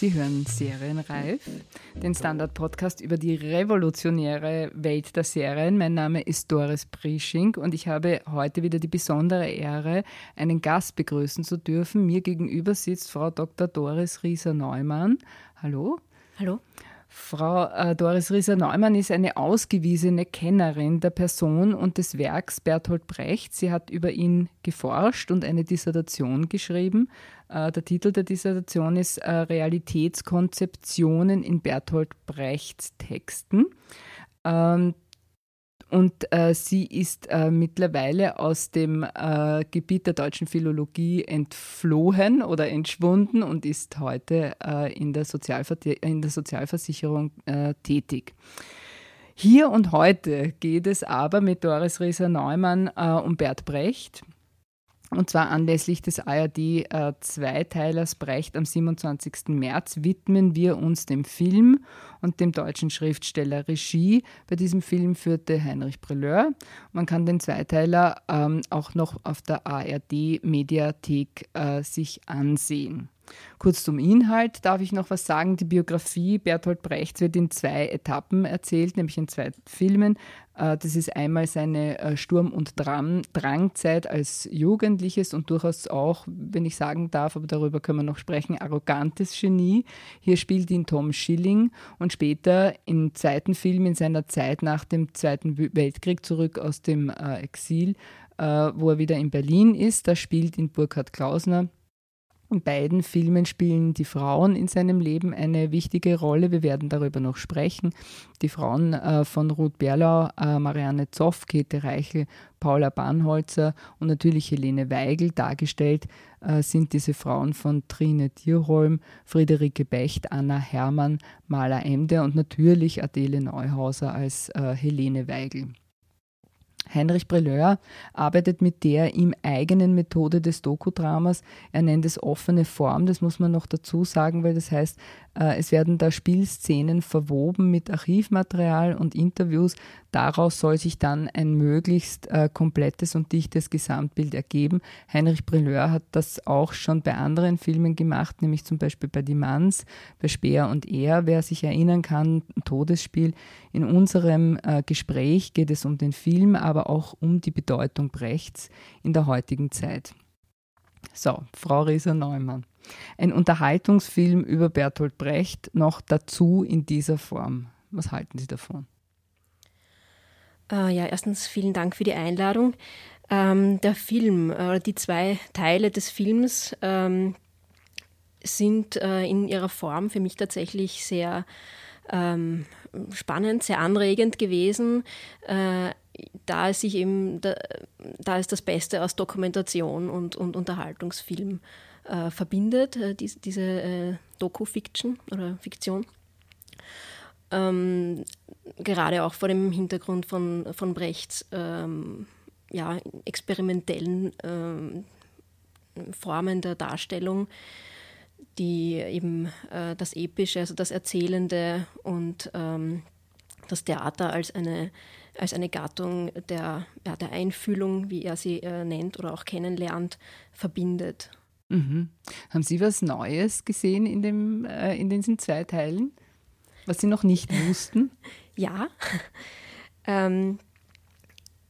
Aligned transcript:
Sie 0.00 0.14
hören 0.14 0.46
Serienreif, 0.46 1.42
den 1.94 2.14
Standard-Podcast 2.14 3.02
über 3.02 3.18
die 3.18 3.34
revolutionäre 3.34 4.70
Welt 4.72 5.14
der 5.14 5.24
Serien. 5.24 5.76
Mein 5.76 5.92
Name 5.92 6.22
ist 6.22 6.50
Doris 6.50 6.86
Prisching 6.86 7.56
und 7.56 7.74
ich 7.74 7.86
habe 7.86 8.22
heute 8.32 8.62
wieder 8.62 8.78
die 8.78 8.88
besondere 8.88 9.50
Ehre, 9.50 10.04
einen 10.36 10.62
Gast 10.62 10.96
begrüßen 10.96 11.44
zu 11.44 11.58
dürfen. 11.58 12.06
Mir 12.06 12.22
gegenüber 12.22 12.74
sitzt 12.74 13.10
Frau 13.10 13.30
Dr. 13.30 13.68
Doris 13.68 14.22
Rieser-Neumann. 14.22 15.18
Hallo. 15.56 15.98
Hallo. 16.38 16.60
Frau 17.12 17.64
äh, 17.66 17.94
Doris 17.94 18.30
Rieser-Neumann 18.30 18.94
ist 18.94 19.10
eine 19.10 19.36
ausgewiesene 19.36 20.24
Kennerin 20.24 21.00
der 21.00 21.10
Person 21.10 21.74
und 21.74 21.98
des 21.98 22.16
Werks 22.16 22.60
Bertolt 22.60 23.06
Brecht. 23.08 23.52
Sie 23.52 23.72
hat 23.72 23.90
über 23.90 24.12
ihn 24.12 24.48
geforscht 24.62 25.32
und 25.32 25.44
eine 25.44 25.64
Dissertation 25.64 26.48
geschrieben. 26.48 27.08
Äh, 27.50 27.72
der 27.72 27.84
Titel 27.84 28.12
der 28.12 28.22
Dissertation 28.22 28.94
ist 28.96 29.18
äh, 29.18 29.30
Realitätskonzeptionen 29.30 31.42
in 31.42 31.60
Bertolt 31.60 32.10
Brechts 32.26 32.92
Texten. 32.98 33.66
Ähm, 34.44 34.94
und 35.90 36.32
äh, 36.32 36.54
sie 36.54 36.86
ist 36.86 37.28
mittlerweile 37.50 38.38
aus 38.38 38.70
dem 38.70 39.04
Gebiet 39.72 40.06
der 40.06 40.14
deutschen 40.14 40.46
Philologie 40.46 41.24
entflohen 41.24 42.42
oder 42.42 42.68
entschwunden 42.68 43.42
und 43.42 43.66
ist 43.66 43.98
heute 43.98 44.52
in, 44.94 45.12
der 45.12 45.26
in, 46.02 46.22
der 46.22 46.30
Sozialversicherung 46.30 47.32
tätig. 47.82 48.34
Hier 49.34 49.68
und 49.68 49.90
heute 49.90 50.52
geht 50.60 50.86
es 50.86 51.02
aber 51.02 51.40
mit 51.40 51.64
Doris 51.64 51.98
Rieser-Neumann 51.98 52.86
um 52.86 53.36
Bert 53.36 53.64
Brecht. 53.64 54.22
Und 55.10 55.28
zwar 55.28 55.50
anlässlich 55.50 56.02
des 56.02 56.20
ARD-Zweiteilers 56.20 58.12
äh, 58.12 58.16
Brecht 58.16 58.56
am 58.56 58.64
27. 58.64 59.48
März 59.48 59.96
widmen 60.02 60.54
wir 60.54 60.78
uns 60.78 61.04
dem 61.04 61.24
Film 61.24 61.84
und 62.20 62.38
dem 62.38 62.52
deutschen 62.52 62.90
Schriftsteller 62.90 63.66
Regie. 63.66 64.22
Bei 64.46 64.54
diesem 64.54 64.82
Film 64.82 65.16
führte 65.16 65.62
Heinrich 65.62 66.00
Brelleur. 66.00 66.52
Man 66.92 67.06
kann 67.06 67.26
den 67.26 67.40
Zweiteiler 67.40 68.22
ähm, 68.28 68.60
auch 68.70 68.94
noch 68.94 69.18
auf 69.24 69.42
der 69.42 69.66
ARD-Mediathek 69.66 71.48
äh, 71.54 71.82
sich 71.82 72.20
ansehen. 72.26 73.08
Kurz 73.58 73.84
zum 73.84 73.98
Inhalt 73.98 74.64
darf 74.64 74.80
ich 74.80 74.92
noch 74.92 75.10
was 75.10 75.26
sagen. 75.26 75.56
Die 75.56 75.64
Biografie 75.64 76.38
Bertolt 76.38 76.82
Brechts 76.82 77.20
wird 77.20 77.36
in 77.36 77.50
zwei 77.50 77.88
Etappen 77.88 78.44
erzählt, 78.44 78.96
nämlich 78.96 79.18
in 79.18 79.28
zwei 79.28 79.50
Filmen. 79.66 80.16
Äh, 80.60 80.76
das 80.76 80.94
ist 80.96 81.16
einmal 81.16 81.46
seine 81.46 81.98
äh, 81.98 82.16
Sturm- 82.16 82.52
und 82.52 82.74
Drangzeit 82.76 84.08
als 84.08 84.48
Jugendliches 84.52 85.34
und 85.34 85.50
durchaus 85.50 85.88
auch, 85.88 86.24
wenn 86.26 86.64
ich 86.64 86.76
sagen 86.76 87.10
darf, 87.10 87.36
aber 87.36 87.46
darüber 87.46 87.80
können 87.80 88.00
wir 88.00 88.04
noch 88.04 88.18
sprechen, 88.18 88.58
arrogantes 88.58 89.38
Genie. 89.38 89.84
Hier 90.20 90.36
spielt 90.36 90.70
ihn 90.70 90.86
Tom 90.86 91.12
Schilling 91.12 91.72
und 91.98 92.12
später 92.12 92.74
im 92.84 93.14
zweiten 93.14 93.54
Film 93.54 93.86
in 93.86 93.94
seiner 93.94 94.26
Zeit 94.26 94.62
nach 94.62 94.84
dem 94.84 95.14
Zweiten 95.14 95.56
Weltkrieg 95.74 96.24
zurück 96.24 96.58
aus 96.58 96.82
dem 96.82 97.10
äh, 97.10 97.40
Exil, 97.40 97.94
wo 98.38 98.88
er 98.88 98.96
wieder 98.96 99.16
in 99.16 99.28
Berlin 99.28 99.74
ist. 99.74 100.08
Da 100.08 100.16
spielt 100.16 100.56
ihn 100.56 100.70
Burkhard 100.70 101.12
Klausner 101.12 101.68
in 102.50 102.62
beiden 102.62 103.02
Filmen 103.02 103.46
spielen 103.46 103.94
die 103.94 104.04
Frauen 104.04 104.56
in 104.56 104.66
seinem 104.66 105.00
Leben 105.00 105.32
eine 105.32 105.70
wichtige 105.70 106.18
Rolle. 106.18 106.50
Wir 106.50 106.62
werden 106.62 106.88
darüber 106.88 107.20
noch 107.20 107.36
sprechen. 107.36 107.90
Die 108.42 108.48
Frauen 108.48 108.92
äh, 108.92 109.24
von 109.24 109.50
Ruth 109.50 109.78
Berlau, 109.78 110.28
äh, 110.40 110.58
Marianne 110.58 111.10
Zoff, 111.10 111.46
Käthe 111.46 111.84
Reichel, 111.84 112.26
Paula 112.58 112.90
Bannholzer 112.90 113.74
und 113.98 114.08
natürlich 114.08 114.50
Helene 114.50 114.90
Weigel 114.90 115.30
dargestellt 115.30 116.06
äh, 116.40 116.62
sind 116.62 116.92
diese 116.92 117.14
Frauen 117.14 117.52
von 117.52 117.84
Trine 117.86 118.30
Dierholm, 118.30 119.00
Friederike 119.24 119.84
Becht, 119.84 120.32
Anna 120.32 120.58
Hermann, 120.58 121.18
Maler 121.46 121.86
Emde 121.86 122.22
und 122.22 122.34
natürlich 122.34 123.02
Adele 123.02 123.40
Neuhauser 123.40 124.12
als 124.12 124.50
Helene 124.54 125.28
Weigel. 125.28 125.68
Heinrich 126.92 127.28
Brelleur 127.28 127.78
arbeitet 128.12 128.62
mit 128.62 128.84
der 128.84 129.14
ihm 129.14 129.34
eigenen 129.42 129.94
Methode 129.94 130.40
des 130.40 130.62
Dokudramas. 130.62 131.42
Er 131.72 131.82
nennt 131.82 132.04
es 132.04 132.22
offene 132.22 132.64
Form, 132.64 133.06
das 133.06 133.20
muss 133.20 133.38
man 133.38 133.52
noch 133.52 133.66
dazu 133.66 134.04
sagen, 134.04 134.44
weil 134.44 134.54
das 134.54 134.70
heißt, 134.70 134.98
äh, 135.38 135.58
es 135.58 135.70
werden 135.70 135.98
da 135.98 136.10
Spielszenen 136.10 137.02
verwoben 137.02 137.70
mit 137.70 137.90
Archivmaterial 137.90 138.94
und 138.94 139.14
Interviews. 139.14 139.76
Daraus 140.10 140.58
soll 140.58 140.76
sich 140.76 140.98
dann 140.98 141.28
ein 141.28 141.54
möglichst 141.54 142.28
äh, 142.28 142.48
komplettes 142.52 143.14
und 143.14 143.30
dichtes 143.30 143.70
Gesamtbild 143.70 144.34
ergeben. 144.34 144.80
Heinrich 145.12 145.46
Brilleur 145.46 145.92
hat 145.92 146.02
das 146.10 146.46
auch 146.46 146.72
schon 146.72 147.02
bei 147.02 147.14
anderen 147.14 147.58
Filmen 147.58 147.94
gemacht, 147.94 148.42
nämlich 148.42 148.64
zum 148.64 148.78
Beispiel 148.78 149.08
bei 149.08 149.22
Die 149.22 149.36
Manns, 149.36 149.84
bei 150.20 150.26
Speer 150.26 150.68
und 150.68 150.90
Er. 150.90 151.26
Wer 151.26 151.42
sich 151.42 151.62
erinnern 151.62 152.02
kann, 152.02 152.42
Todesspiel. 152.64 153.32
In 153.72 153.84
unserem 153.84 154.58
äh, 154.64 154.82
Gespräch 154.84 155.54
geht 155.54 155.70
es 155.70 155.84
um 155.84 155.96
den 155.96 156.12
Film, 156.12 156.56
aber 156.56 156.79
auch 156.88 157.14
um 157.20 157.40
die 157.40 157.50
Bedeutung 157.50 158.10
Brechts 158.10 158.70
in 159.02 159.12
der 159.12 159.26
heutigen 159.26 159.70
Zeit. 159.70 160.14
So, 161.12 161.42
Frau 161.54 161.82
Rieser-Neumann. 161.82 162.64
Ein 163.18 163.32
Unterhaltungsfilm 163.32 164.42
über 164.42 164.68
Bertolt 164.68 165.18
Brecht 165.18 165.70
noch 165.74 166.00
dazu 166.00 166.64
in 166.64 166.86
dieser 166.86 167.18
Form. 167.18 167.68
Was 167.90 168.12
halten 168.12 168.38
Sie 168.38 168.46
davon? 168.46 168.86
Äh, 170.70 170.94
ja, 170.94 171.06
erstens 171.06 171.46
vielen 171.46 171.72
Dank 171.72 171.96
für 171.96 172.04
die 172.04 172.12
Einladung. 172.14 172.74
Ähm, 173.28 173.80
der 173.80 173.94
Film, 173.94 174.50
äh, 174.50 174.80
die 174.80 174.94
zwei 174.94 175.38
Teile 175.52 175.90
des 175.90 176.10
Films 176.10 176.76
ähm, 176.82 177.34
sind 178.42 178.96
äh, 178.96 179.24
in 179.24 179.48
ihrer 179.48 179.68
Form 179.68 180.10
für 180.10 180.20
mich 180.20 180.36
tatsächlich 180.36 181.04
sehr 181.04 181.44
ähm, 182.10 182.66
spannend, 183.12 183.62
sehr 183.62 183.78
anregend 183.78 184.38
gewesen. 184.38 185.04
Äh, 185.46 185.90
da 186.46 186.68
es 186.70 186.80
sich 186.80 186.94
eben, 186.94 187.40
da, 187.40 187.54
da 188.18 188.38
es 188.38 188.46
das 188.46 188.62
Beste 188.62 189.02
aus 189.02 189.16
Dokumentation 189.16 190.10
und, 190.10 190.36
und 190.36 190.56
Unterhaltungsfilm 190.56 191.60
äh, 192.04 192.30
verbindet, 192.30 192.96
äh, 192.96 193.14
die, 193.14 193.30
diese 193.44 193.62
äh, 193.62 194.14
Doku-Fiction 194.38 195.18
oder 195.30 195.58
Fiktion. 195.60 196.06
Ähm, 197.50 198.24
gerade 198.76 199.24
auch 199.24 199.34
vor 199.34 199.48
dem 199.48 199.72
Hintergrund 199.72 200.26
von, 200.26 200.66
von 200.72 200.94
Brechts 200.94 201.46
ähm, 201.52 202.26
ja, 202.70 202.98
experimentellen 203.24 204.32
ähm, 204.44 205.04
Formen 206.18 206.60
der 206.60 206.76
Darstellung, 206.76 207.48
die 208.58 208.94
eben 208.94 209.46
äh, 209.70 209.96
das 209.96 210.14
Epische, 210.14 210.60
also 210.60 210.74
das 210.74 210.90
Erzählende 210.90 211.86
und 212.02 212.50
ähm, 212.54 213.02
das 213.72 213.84
Theater 213.84 214.32
als 214.32 214.54
eine, 214.54 214.90
als 215.38 215.52
eine 215.52 215.68
Gattung 215.68 216.30
der, 216.48 216.86
ja, 217.06 217.16
der 217.16 217.32
Einfühlung, 217.32 218.10
wie 218.10 218.24
er 218.24 218.36
sie 218.36 218.62
äh, 218.62 218.84
nennt 218.84 219.18
oder 219.18 219.32
auch 219.32 219.44
kennenlernt, 219.44 220.18
verbindet. 220.52 221.30
Mhm. 221.68 222.08
Haben 222.50 222.62
Sie 222.62 222.80
was 222.80 223.00
Neues 223.00 223.64
gesehen 223.64 224.04
in, 224.06 224.22
dem, 224.22 224.64
äh, 224.64 224.96
in 224.96 225.08
diesen 225.08 225.38
zwei 225.38 225.64
Teilen, 225.64 226.12
was 226.86 226.98
Sie 226.98 227.06
noch 227.06 227.22
nicht 227.22 227.50
wussten? 227.68 228.10
ja. 228.56 228.88
ähm, 230.06 230.58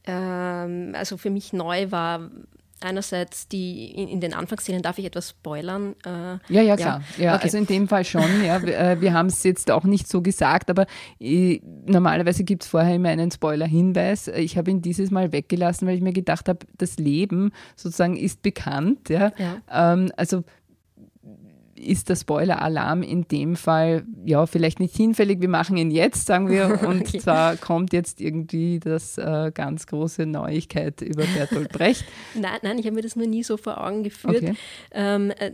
ähm, 0.05 0.95
also 0.95 1.17
für 1.17 1.31
mich 1.31 1.53
neu 1.53 1.91
war 1.91 2.31
einerseits 2.81 3.49
die 3.49 3.91
in, 3.91 4.09
in, 4.09 4.21
den 4.21 4.35
Anfangsszenen 4.35 4.83
darf 4.83 4.99
ich 4.99 5.05
etwas 5.05 5.31
spoilern. 5.31 5.95
Äh, 6.05 6.39
ja, 6.53 6.63
ja, 6.63 6.77
klar. 6.77 7.03
Ja, 7.17 7.25
ja 7.25 7.35
okay. 7.35 7.45
Also 7.45 7.59
in 7.59 7.67
dem 7.67 7.89
Fall 7.89 8.05
schon, 8.05 8.45
ja. 8.45 8.63
Wir, 8.63 8.79
äh, 8.79 9.01
wir 9.01 9.13
haben 9.13 9.27
es 9.27 9.43
jetzt 9.43 9.71
auch 9.71 9.85
nicht 9.85 10.09
so 10.09 10.23
gesagt, 10.23 10.71
aber 10.71 10.87
äh, 11.21 11.61
normalerweise 11.87 12.45
gibt 12.45 12.65
es 12.65 12.69
vorher 12.69 12.95
immer 12.95 13.11
einen 13.11 13.31
Spoiler-Hinweis. 13.31 14.29
Ich 14.29 14.57
habe 14.57 14.71
ihn 14.71 14.83
dieses 14.83 15.11
Mal 15.11 15.33
weggelassen, 15.33 15.87
weil 15.87 15.97
ich 15.97 16.03
mir 16.03 16.13
gedacht 16.13 16.49
habe, 16.49 16.67
das 16.79 16.99
Leben 16.99 17.53
sozusagen 17.77 18.17
ist 18.17 18.43
bekannt. 18.43 19.09
Ja. 19.09 19.33
ja. 19.39 19.93
Ähm, 19.93 20.11
also 20.17 20.45
ist 21.81 22.09
der 22.09 22.17
Spoiler-Alarm 22.17 23.03
in 23.03 23.27
dem 23.29 23.57
Fall 23.57 24.05
ja 24.25 24.47
vielleicht 24.47 24.81
nicht 24.81 24.95
hinfällig. 24.95 25.41
Wir 25.41 25.49
machen 25.49 25.77
ihn 25.77 25.91
jetzt, 25.91 26.27
sagen 26.27 26.49
wir. 26.49 26.83
Und 26.87 27.03
okay. 27.03 27.19
zwar 27.19 27.57
kommt 27.57 27.93
jetzt 27.93 28.21
irgendwie 28.21 28.79
das 28.79 29.19
äh, 29.19 29.51
ganz 29.53 29.87
große 29.87 30.27
Neuigkeit 30.27 31.01
über 31.03 31.25
Bertolt 31.25 31.71
Brecht. 31.73 32.05
nein, 32.35 32.59
nein, 32.63 32.79
ich 32.79 32.87
habe 32.87 32.97
mir 32.97 33.03
das 33.03 33.17
nur 33.17 33.27
nie 33.27 33.43
so 33.43 33.57
vor 33.57 33.85
Augen 33.85 34.03
geführt. 34.03 34.43
Okay. 34.43 34.55
Ähm, 34.93 35.31
äh, 35.31 35.53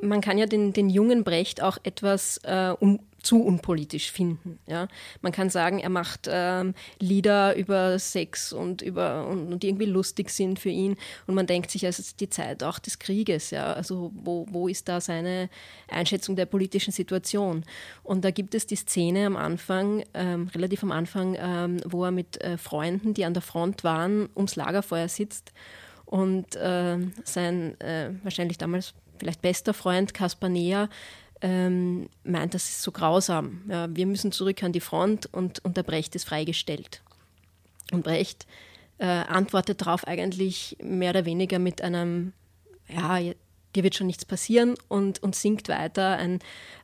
man 0.00 0.20
kann 0.20 0.38
ja 0.38 0.46
den, 0.46 0.72
den 0.72 0.90
jungen 0.90 1.24
Brecht 1.24 1.62
auch 1.62 1.78
etwas 1.82 2.38
äh, 2.44 2.72
um, 2.78 3.00
zu 3.24 3.42
unpolitisch 3.42 4.12
finden. 4.12 4.58
Ja? 4.66 4.88
Man 5.22 5.32
kann 5.32 5.50
sagen, 5.50 5.78
er 5.78 5.88
macht 5.88 6.28
ähm, 6.30 6.74
Lieder 7.00 7.56
über 7.56 7.98
Sex 7.98 8.52
und, 8.52 8.82
über, 8.82 9.26
und, 9.26 9.52
und, 9.52 9.62
die 9.62 9.68
irgendwie 9.68 9.86
lustig 9.86 10.30
sind 10.30 10.58
für 10.58 10.68
ihn. 10.68 10.96
Und 11.26 11.34
man 11.34 11.46
denkt 11.46 11.70
sich, 11.70 11.84
ist 11.84 12.20
die 12.20 12.30
Zeit 12.30 12.62
auch 12.62 12.78
des 12.78 12.98
Krieges. 12.98 13.50
Ja? 13.50 13.72
Also 13.72 14.12
wo, 14.14 14.46
wo 14.50 14.68
ist 14.68 14.88
da 14.88 15.00
seine 15.00 15.48
Einschätzung 15.88 16.36
der 16.36 16.46
politischen 16.46 16.92
Situation? 16.92 17.64
Und 18.02 18.24
da 18.24 18.30
gibt 18.30 18.54
es 18.54 18.66
die 18.66 18.76
Szene 18.76 19.26
am 19.26 19.36
Anfang, 19.36 20.04
ähm, 20.14 20.48
relativ 20.54 20.82
am 20.82 20.92
Anfang, 20.92 21.36
ähm, 21.38 21.78
wo 21.86 22.04
er 22.04 22.10
mit 22.10 22.40
äh, 22.42 22.58
Freunden, 22.58 23.14
die 23.14 23.24
an 23.24 23.34
der 23.34 23.42
Front 23.42 23.84
waren, 23.84 24.28
ums 24.36 24.56
Lagerfeuer 24.56 25.08
sitzt 25.08 25.52
und 26.06 26.54
äh, 26.56 26.98
sein 27.24 27.80
äh, 27.80 28.10
wahrscheinlich 28.22 28.58
damals 28.58 28.94
vielleicht 29.18 29.42
bester 29.42 29.74
Freund 29.74 30.14
Kaspar 30.14 30.48
Neher 30.48 30.88
ähm, 31.40 32.08
meint, 32.22 32.54
das 32.54 32.68
ist 32.68 32.82
so 32.82 32.92
grausam. 32.92 33.62
Ja, 33.68 33.94
wir 33.94 34.06
müssen 34.06 34.32
zurück 34.32 34.62
an 34.62 34.72
die 34.72 34.80
Front 34.80 35.26
und, 35.32 35.64
und 35.64 35.76
der 35.76 35.82
Brecht 35.82 36.14
ist 36.14 36.24
freigestellt. 36.24 37.02
Und 37.92 38.02
Brecht 38.02 38.46
äh, 38.98 39.06
antwortet 39.06 39.80
darauf 39.80 40.06
eigentlich 40.06 40.76
mehr 40.82 41.10
oder 41.10 41.24
weniger 41.24 41.58
mit 41.58 41.82
einem, 41.82 42.32
ja, 42.88 43.18
dir 43.74 43.82
wird 43.82 43.94
schon 43.94 44.06
nichts 44.06 44.24
passieren 44.24 44.74
und, 44.88 45.22
und 45.22 45.34
singt 45.34 45.68
weiter 45.68 46.16
ein 46.16 46.38